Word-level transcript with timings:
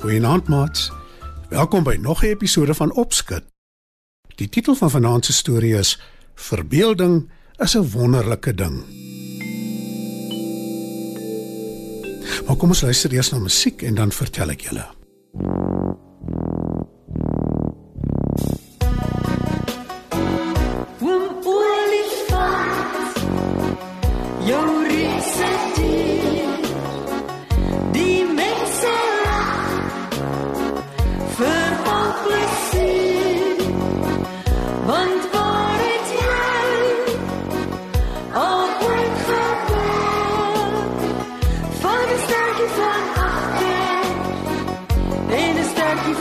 Goeienaand 0.00 0.48
maats. 0.48 0.92
Welkom 1.48 1.82
by 1.84 1.98
nog 2.00 2.22
'n 2.22 2.26
episode 2.26 2.74
van 2.74 2.92
Opskud. 2.92 3.44
Die 4.34 4.48
titel 4.48 4.74
van 4.74 4.90
vanaand 4.90 5.24
se 5.24 5.32
storie 5.32 5.74
is 5.74 6.00
Verbeelding 6.34 7.30
is 7.56 7.74
'n 7.76 7.90
wonderlike 7.90 8.54
ding. 8.54 8.84
Maar 12.46 12.56
kom 12.56 12.68
ons 12.68 12.80
luister 12.80 13.12
eers 13.12 13.30
na 13.30 13.38
musiek 13.38 13.82
en 13.82 13.94
dan 13.94 14.12
vertel 14.12 14.50
ek 14.50 14.60
julle. 14.60 14.99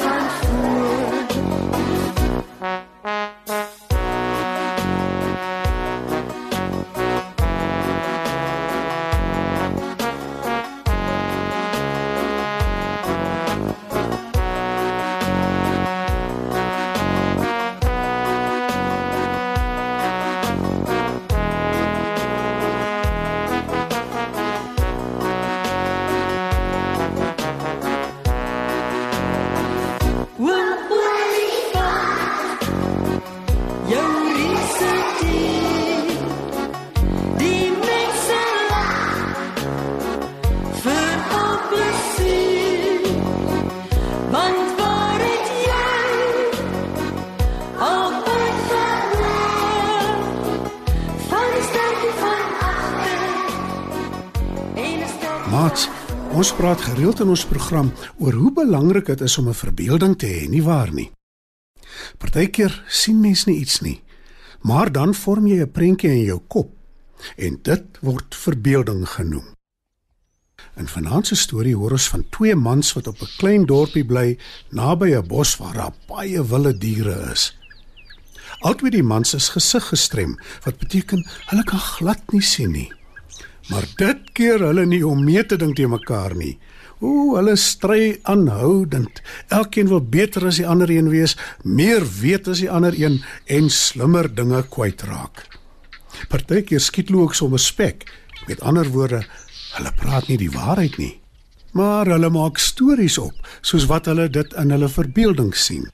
Een 0.06 0.30
sterkie 0.30 0.99
Maats, 55.50 55.88
ons 56.38 56.50
praat 56.54 56.82
gereeld 56.86 57.24
in 57.24 57.32
ons 57.34 57.44
program 57.50 57.88
oor 58.22 58.36
hoe 58.38 58.52
belangrik 58.54 59.08
dit 59.10 59.22
is 59.26 59.38
om 59.42 59.48
'n 59.50 59.58
verbeelding 59.58 60.14
te 60.18 60.28
hê, 60.28 60.50
nie 60.50 60.62
waar 60.62 60.94
nie? 60.94 61.12
Partykeer 62.18 62.84
sien 62.88 63.20
mens 63.20 63.46
nie 63.46 63.58
iets 63.58 63.82
nie, 63.82 64.02
maar 64.62 64.92
dan 64.92 65.14
vorm 65.14 65.48
jy 65.48 65.62
'n 65.62 65.72
prentjie 65.72 66.10
in 66.10 66.26
jou 66.26 66.40
kop 66.48 66.70
en 67.38 67.60
dit 67.64 67.84
word 68.02 68.36
verbeelding 68.36 69.10
genoem. 69.10 69.56
In 70.78 70.88
vanaand 70.88 71.28
se 71.28 71.36
storie 71.36 71.76
hoor 71.76 71.92
ons 71.92 72.10
van 72.10 72.26
twee 72.30 72.56
mans 72.56 72.94
wat 72.94 73.08
op 73.08 73.22
'n 73.22 73.34
klein 73.38 73.66
dorpie 73.66 74.06
bly 74.06 74.38
naby 74.70 75.16
'n 75.16 75.28
bos 75.28 75.58
waar 75.58 75.74
daar 75.74 75.96
baie 76.08 76.46
wilde 76.46 76.78
diere 76.78 77.32
is. 77.32 77.58
Albei 78.60 78.90
die 78.90 79.04
mans 79.04 79.34
is 79.34 79.50
gesig 79.50 79.88
gestrem, 79.88 80.38
wat 80.64 80.78
beteken 80.78 81.26
hulle 81.46 81.64
kan 81.64 81.80
glad 81.80 82.32
nie 82.32 82.42
sien 82.42 82.72
nie. 82.72 82.99
Maar 83.70 83.86
dit 83.98 84.30
keer 84.34 84.64
hulle 84.66 84.86
nie 84.90 85.04
om 85.06 85.22
mee 85.24 85.46
te 85.46 85.58
dink 85.62 85.78
te 85.78 85.88
mekaar 85.88 86.34
nie. 86.38 86.58
Ooh, 87.00 87.36
hulle 87.38 87.56
stry 87.56 88.18
aanhoudend. 88.28 89.22
Elkeen 89.48 89.88
wil 89.88 90.02
beter 90.02 90.50
as 90.50 90.58
die 90.60 90.68
ander 90.68 90.90
een 90.92 91.08
wees, 91.10 91.38
meer 91.64 92.04
weet 92.20 92.50
as 92.52 92.64
die 92.64 92.72
ander 92.72 92.98
een 92.98 93.22
en 93.48 93.70
slimmer 93.72 94.28
dinge 94.36 94.64
kwytraak. 94.74 95.46
Partykeer 96.28 96.82
skiet 96.84 97.14
hulle 97.14 97.30
ook 97.30 97.38
sommer 97.38 97.62
spek. 97.62 98.04
Met 98.50 98.62
ander 98.66 98.90
woorde, 98.92 99.22
hulle 99.78 99.94
praat 99.96 100.28
nie 100.28 100.40
die 100.42 100.52
waarheid 100.52 100.98
nie. 100.98 101.14
Maar 101.78 102.10
hulle 102.10 102.32
maak 102.34 102.58
stories 102.58 103.20
op, 103.22 103.36
soos 103.62 103.86
wat 103.88 104.10
hulle 104.10 104.26
dit 104.34 104.58
in 104.58 104.74
hulle 104.74 104.90
verbeelding 104.90 105.54
sien. 105.56 105.86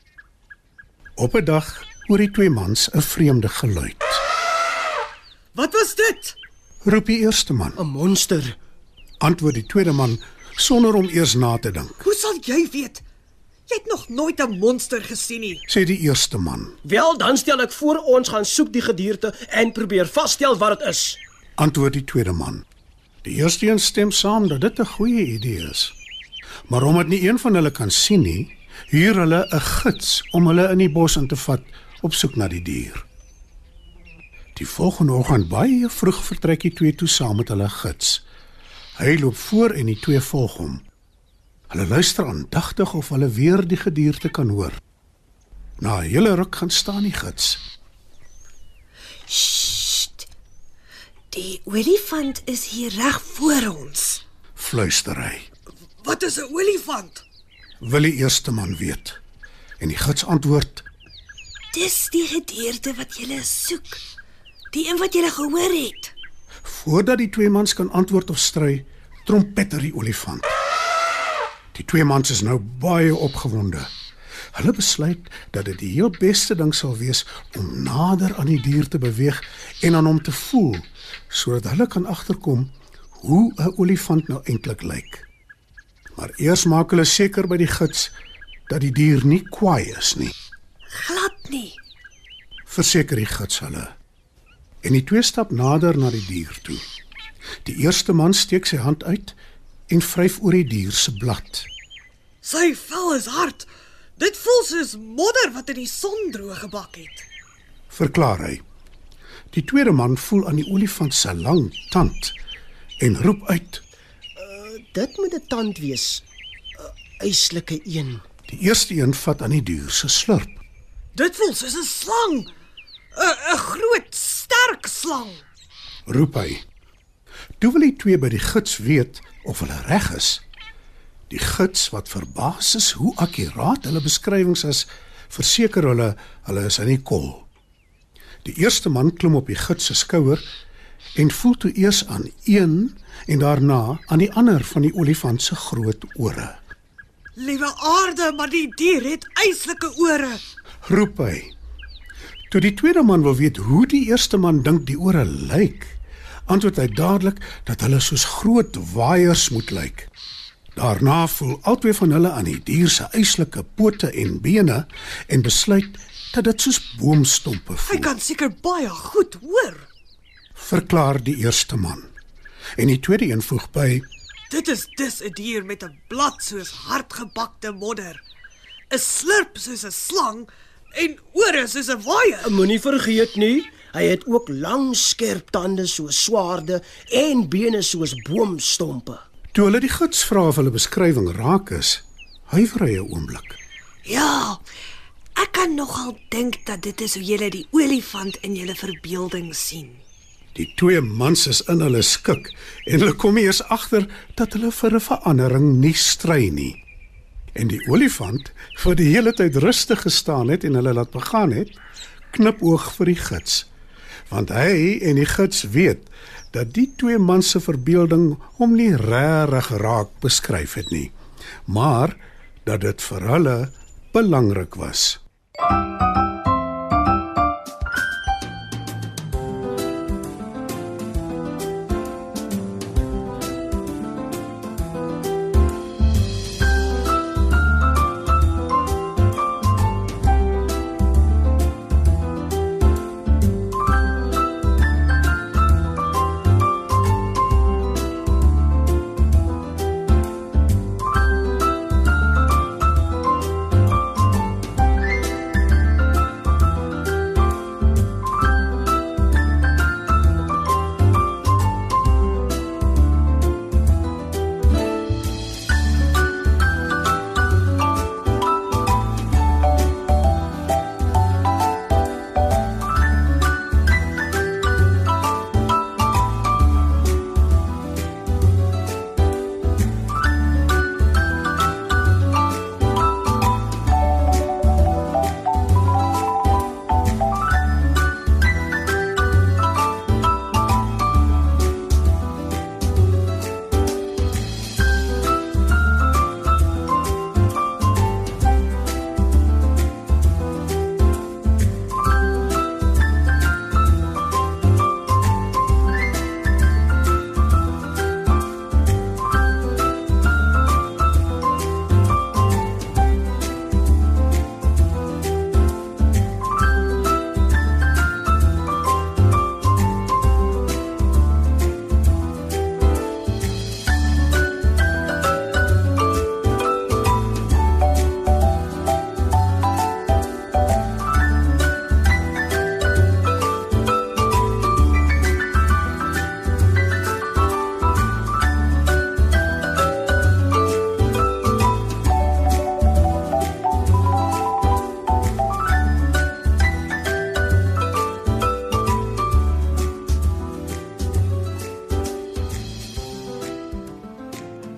Op 1.16 1.36
'n 1.36 1.46
dag 1.46 1.68
hoor 2.08 2.18
die 2.18 2.32
twee 2.32 2.50
mans 2.50 2.90
'n 2.94 3.02
vreemde 3.02 3.50
geluid. 3.50 4.04
Wat 5.54 5.74
was 5.74 5.96
dit? 5.96 6.45
Roep 6.86 7.06
die 7.10 7.20
eerste 7.26 7.54
man. 7.54 7.74
'n 7.78 7.88
Monster. 7.88 8.58
Antwoord 9.18 9.54
die 9.54 9.66
tweede 9.66 9.92
man 9.92 10.20
sonder 10.56 10.94
om 10.94 11.08
eers 11.10 11.34
na 11.34 11.58
te 11.58 11.72
dink. 11.72 11.90
Hoe 12.04 12.14
sal 12.14 12.38
jy 12.42 12.68
weet? 12.72 13.02
Jy 13.66 13.80
het 13.82 13.92
nog 13.92 14.10
nooit 14.10 14.40
'n 14.40 14.58
monster 14.60 15.02
gesien 15.02 15.40
nie. 15.40 15.60
Sê 15.66 15.84
die 15.84 16.00
eerste 16.00 16.38
man. 16.38 16.70
Wel, 16.82 17.18
dan 17.18 17.38
stel 17.38 17.62
ek 17.62 17.72
voor 17.72 17.98
ons 17.98 18.30
gaan 18.30 18.46
soek 18.46 18.74
die 18.74 18.82
gedierte 18.82 19.34
en 19.50 19.72
probeer 19.72 20.08
vasstel 20.08 20.58
wat 20.58 20.80
dit 20.80 20.88
is. 20.88 21.18
Antwoord 21.56 21.94
die 21.94 22.04
tweede 22.04 22.32
man. 22.32 22.66
Die 23.22 23.34
eerste 23.34 23.68
een 23.68 23.80
stem 23.80 24.12
saam 24.12 24.48
dat 24.48 24.62
dit 24.62 24.80
'n 24.80 24.86
goeie 24.86 25.26
idee 25.26 25.70
is. 25.70 25.94
Maar 26.68 26.84
omdat 26.84 27.08
nie 27.08 27.30
een 27.30 27.40
van 27.40 27.54
hulle 27.54 27.72
kan 27.72 27.92
sien 27.92 28.22
nie, 28.22 28.58
huur 28.88 29.16
hulle 29.16 29.48
'n 29.50 29.60
gids 29.60 30.28
om 30.32 30.48
hulle 30.48 30.70
in 30.70 30.78
die 30.78 30.92
bos 30.92 31.16
in 31.16 31.28
te 31.28 31.36
vat 31.36 31.62
op 32.02 32.14
soek 32.14 32.36
na 32.36 32.48
die 32.48 32.62
dier. 32.62 33.06
Die 34.66 34.74
volgende 34.74 35.14
oggend 35.14 35.46
baie 35.46 35.86
vroeg 35.94 36.24
vertrek 36.26 36.64
die 36.66 36.72
twee 36.74 36.94
toe 36.98 37.08
saam 37.08 37.36
met 37.38 37.52
hulle 37.54 37.68
gids. 37.70 38.24
Hy 38.98 39.12
loop 39.22 39.36
voor 39.38 39.76
en 39.78 39.92
die 39.92 39.98
twee 40.02 40.22
volg 40.26 40.56
hom. 40.58 40.80
Hulle 41.70 41.86
luister 41.86 42.26
aandagtig 42.26 42.96
of 42.98 43.12
hulle 43.14 43.30
weer 43.36 43.62
die 43.62 43.78
gedierte 43.78 44.32
kan 44.34 44.50
hoor. 44.50 44.74
Na 45.86 46.00
'n 46.00 46.10
hele 46.10 46.34
ruk 46.42 46.56
gaan 46.56 46.74
staan 46.74 47.06
die 47.06 47.14
gids. 47.14 47.78
Sst. 49.26 50.26
Die 51.30 51.62
olifant 51.66 52.42
is 52.46 52.66
hier 52.74 52.90
reg 52.98 53.22
voor 53.22 53.70
ons. 53.70 54.26
Fluister 54.56 55.22
hy. 55.28 55.38
Wat 56.04 56.24
is 56.24 56.42
'n 56.42 56.50
olifant? 56.50 57.24
Wil 57.80 58.02
die 58.02 58.18
eerste 58.18 58.52
man 58.52 58.78
weet. 58.78 59.20
En 59.78 59.88
die 59.88 60.02
gids 60.08 60.26
antwoord: 60.26 60.84
Dis 61.72 62.08
die 62.10 62.28
gedierde 62.28 62.96
wat 62.96 63.14
jy 63.14 63.42
soek. 63.44 64.16
Die 64.76 64.90
een 64.90 64.98
wat 65.00 65.14
jy 65.16 65.30
gehoor 65.32 65.72
het. 65.72 66.12
Voordat 66.62 67.18
die 67.18 67.30
twee 67.30 67.50
mans 67.50 67.74
kan 67.74 67.92
antwoord 67.92 68.30
of 68.30 68.40
stry, 68.40 68.86
trompeter 69.24 69.80
die 69.80 69.94
olifant. 69.96 70.44
Die 71.80 71.86
twee 71.86 72.04
mans 72.04 72.30
is 72.30 72.42
nou 72.44 72.60
baie 72.60 73.16
opgewonde. 73.16 73.86
Hulle 74.60 74.74
besluit 74.76 75.32
dat 75.56 75.66
dit 75.66 75.80
die 75.80 75.94
heel 75.94 76.12
beste 76.20 76.56
ding 76.60 76.76
sal 76.76 76.98
wees 77.00 77.24
om 77.56 77.72
nader 77.88 78.36
aan 78.36 78.52
die 78.52 78.60
dier 78.62 78.88
te 78.88 79.00
beweeg 79.00 79.40
en 79.82 79.96
aan 79.96 80.12
hom 80.12 80.22
te 80.22 80.32
voel 80.32 80.76
sodat 81.30 81.72
hulle 81.72 81.88
kan 81.88 82.06
agterkom 82.06 82.70
hoe 83.24 83.54
'n 83.56 83.74
olifant 83.80 84.28
nou 84.28 84.42
eintlik 84.44 84.82
lyk. 84.82 85.28
Maar 86.16 86.32
eers 86.36 86.66
maak 86.66 86.92
hulle 86.92 87.06
seker 87.06 87.48
by 87.48 87.58
die 87.58 87.74
gids 87.80 88.12
dat 88.68 88.82
die 88.82 88.92
dier 88.92 89.26
nie 89.26 89.44
kwaai 89.50 89.96
is 89.98 90.16
nie. 90.16 90.36
Glad 90.80 91.50
nie. 91.50 91.74
Verseker 92.66 93.16
die 93.16 93.26
gids 93.26 93.60
hulle. 93.60 93.96
En 94.86 94.94
die 94.94 95.04
twee 95.04 95.24
stap 95.26 95.52
nader 95.52 95.98
na 95.98 96.12
die 96.14 96.26
dier 96.28 96.60
toe. 96.64 96.78
Die 97.66 97.76
eerste 97.86 98.14
man 98.14 98.34
steek 98.38 98.70
sy 98.70 98.78
hand 98.78 99.04
uit 99.04 99.34
en 99.94 100.02
vryf 100.02 100.38
oor 100.42 100.54
die 100.54 100.68
dier 100.70 100.94
se 100.94 101.14
blad. 101.18 101.64
Sy 102.46 102.74
vel 102.78 103.16
is 103.16 103.30
hard. 103.34 103.66
Dit 104.22 104.38
voel 104.38 104.62
soos 104.68 104.94
modder 105.02 105.52
wat 105.56 105.72
in 105.74 105.82
die 105.82 105.90
son 105.90 106.30
droog 106.34 106.62
gebak 106.68 107.00
het. 107.02 107.26
Verklaar 107.90 108.44
hy. 108.46 108.60
Die 109.56 109.64
tweede 109.64 109.94
man 109.96 110.18
voel 110.20 110.46
aan 110.50 110.60
die 110.62 110.70
olifant 110.72 111.16
se 111.16 111.34
lang 111.34 111.68
tand 111.90 112.34
en 113.06 113.18
roep 113.24 113.42
uit. 113.50 113.82
Dit 114.94 115.18
moet 115.18 115.34
'n 115.34 115.48
tand 115.48 115.78
wees. 115.78 116.24
'n 116.80 117.26
Eislike 117.26 117.82
een. 117.84 118.22
Die 118.46 118.60
eerste 118.60 118.94
een 118.96 119.14
vat 119.14 119.42
aan 119.42 119.56
die 119.58 119.64
dier 119.64 119.90
se 119.90 120.08
slurp. 120.08 120.50
Dit 121.16 121.36
voel 121.36 121.54
soos 121.54 121.76
'n 121.76 121.84
slang. 121.84 122.36
'n 123.16 123.36
'n 123.54 123.58
groot, 123.58 124.16
sterk 124.66 124.88
slang. 124.88 125.30
roep 126.06 126.36
hy. 126.38 126.60
Toe 127.60 127.72
wil 127.74 127.86
die 127.86 127.96
twee 128.02 128.18
by 128.18 128.30
die 128.34 128.42
gids 128.42 128.78
weet 128.82 129.22
of 129.46 129.62
hulle 129.62 129.78
reg 129.90 130.08
is. 130.16 130.30
Die 131.30 131.42
gids 131.42 131.90
wat 131.94 132.10
verbaas 132.10 132.74
is 132.78 132.92
hoe 132.98 133.14
akkuraat 133.22 133.86
hulle 133.86 134.02
beskrywings 134.02 134.64
is, 134.66 134.86
verseker 135.30 135.86
hulle 135.90 136.14
hulle 136.48 136.66
is 136.70 136.80
in 136.82 136.90
die 136.94 137.02
kol. 137.02 137.46
Die 138.46 138.56
eerste 138.62 138.90
man 138.90 139.14
klim 139.14 139.36
op 139.38 139.50
die 139.50 139.58
gids 139.58 139.90
se 139.90 139.98
skouer 139.98 140.42
en 141.22 141.34
voel 141.34 141.58
toe 141.62 141.74
eers 141.78 142.04
aan 142.10 142.30
een 142.46 142.78
en 143.30 143.42
daarna 143.42 143.98
aan 144.10 144.22
die 144.22 144.32
ander 144.34 144.66
van 144.66 144.86
die 144.86 144.94
olifant 144.94 145.42
se 145.42 145.58
groot 145.68 146.06
ore. 146.18 146.56
Liewe 147.36 147.70
aarde, 147.76 148.32
maar 148.38 148.50
die 148.50 148.70
dier 148.80 149.04
het 149.10 149.28
eislike 149.46 149.92
ore. 150.00 150.38
Roep 150.90 151.22
hy. 151.22 151.56
Toe 152.56 152.62
die 152.64 152.78
tweede 152.80 153.02
man 153.04 153.20
wil 153.20 153.34
weet 153.36 153.58
hoe 153.68 153.82
die 153.92 154.06
eerste 154.08 154.38
man 154.40 154.62
dink 154.64 154.86
die 154.88 154.96
ore 154.96 155.26
lyk, 155.28 155.82
antwoord 156.48 156.78
hy 156.80 156.86
dadelik 156.88 157.42
dat 157.68 157.82
hulle 157.84 157.98
soos 158.00 158.24
groot 158.38 158.78
waaiers 158.94 159.50
moet 159.52 159.74
lyk. 159.76 160.06
Daarna 160.78 161.26
voel 161.28 161.58
albei 161.68 161.92
van 161.98 162.16
hulle 162.16 162.32
aan 162.32 162.48
die 162.48 162.62
dier 162.64 162.88
se 162.88 163.10
eislike 163.12 163.66
pote 163.76 164.08
en 164.08 164.38
bene 164.40 164.86
en 165.28 165.44
besluit 165.44 166.00
dat 166.32 166.48
dit 166.48 166.64
soos 166.64 166.80
boomstompe 166.96 167.76
Hy 167.76 167.82
voel. 167.90 168.04
kan 168.08 168.24
seker 168.24 168.56
baie 168.64 168.88
goed 168.88 169.36
hoor. 169.44 169.76
Verklaar 170.56 171.20
die 171.20 171.36
eerste 171.44 171.76
man. 171.76 172.06
En 172.80 172.88
die 172.88 173.02
tweede 173.04 173.28
een 173.34 173.44
voeg 173.44 173.68
by: 173.76 174.00
Dit 174.56 174.72
is 174.72 174.88
dis 174.96 175.20
'n 175.20 175.36
dier 175.36 175.66
met 175.66 175.84
'n 175.84 176.00
blad 176.08 176.40
soos 176.40 176.72
hardgebakte 176.88 177.76
modder. 177.76 178.16
'n 178.94 178.98
Slurp 179.00 179.58
soos 179.58 179.84
'n 179.84 179.92
slang 179.92 180.48
en 180.96 181.18
ore 181.34 181.68
soos 181.68 181.90
'n 181.90 182.02
waaier. 182.02 182.52
Moenie 182.52 182.80
vergeet 182.80 183.36
nie, 183.36 183.70
hy 183.94 184.04
het 184.04 184.26
ook 184.28 184.50
lang 184.50 184.96
skerp 184.96 185.52
tande 185.52 185.88
soos 185.88 186.24
swaarde 186.24 186.82
en 187.12 187.50
bene 187.50 187.82
soos 187.82 188.14
boomstompe. 188.28 189.20
Toe 189.52 189.66
hulle 189.66 189.80
die 189.80 189.90
gids 189.90 190.24
vra 190.24 190.48
of 190.48 190.56
hulle 190.56 190.72
beskrywing 190.72 191.32
raak 191.36 191.72
is, 191.72 192.02
huiwer 192.52 192.88
hy 192.88 192.98
'n 193.00 193.12
oomblik. 193.12 193.56
Ja. 194.04 194.60
Ek 195.36 195.52
kan 195.52 195.76
nogal 195.76 196.18
dink 196.30 196.66
dat 196.66 196.82
dit 196.82 197.02
is 197.02 197.14
hoe 197.14 197.24
jy 197.24 197.50
die 197.50 197.68
olifant 197.72 198.38
in 198.42 198.56
jou 198.56 198.76
verbeelding 198.76 199.56
sien. 199.56 199.90
Die 200.56 200.74
twee 200.76 201.02
mans 201.02 201.48
is 201.48 201.62
in 201.68 201.82
hulle 201.82 202.02
skik 202.02 202.54
en 202.86 203.00
hulle 203.00 203.14
kom 203.14 203.38
eers 203.38 203.62
agter 203.64 204.08
dat 204.36 204.54
hulle 204.54 204.72
vir 204.72 204.96
'n 204.96 205.00
verandering 205.00 205.80
nie 205.80 205.94
stry 205.94 206.50
nie. 206.50 206.85
En 207.56 207.70
die 207.72 207.80
olifant, 207.88 208.52
wat 208.84 209.00
die 209.00 209.14
hele 209.14 209.32
tyd 209.36 209.56
rustig 209.64 210.04
gestaan 210.04 210.52
het 210.52 210.66
en 210.68 210.76
hulle 210.76 210.94
laat 210.94 211.14
begaan 211.14 211.56
het, 211.56 211.72
knipoog 212.36 212.90
vir 212.98 213.14
die 213.14 213.20
gids. 213.20 213.64
Want 214.32 214.52
hy 214.52 215.00
en 215.06 215.20
die 215.22 215.30
gids 215.30 215.64
weet 215.76 216.04
dat 216.56 216.74
die 216.76 216.88
twee 217.00 217.20
mans 217.20 217.54
se 217.56 217.62
verbeelding 217.64 218.34
hom 218.60 218.76
nie 218.76 218.92
regtig 219.00 219.72
raak 219.84 220.12
beskryf 220.24 220.76
het 220.80 220.92
nie, 220.92 221.10
maar 221.68 222.16
dat 222.68 222.84
dit 222.84 223.08
vir 223.10 223.30
hulle 223.32 223.58
belangrik 224.16 224.80
was. 224.80 225.16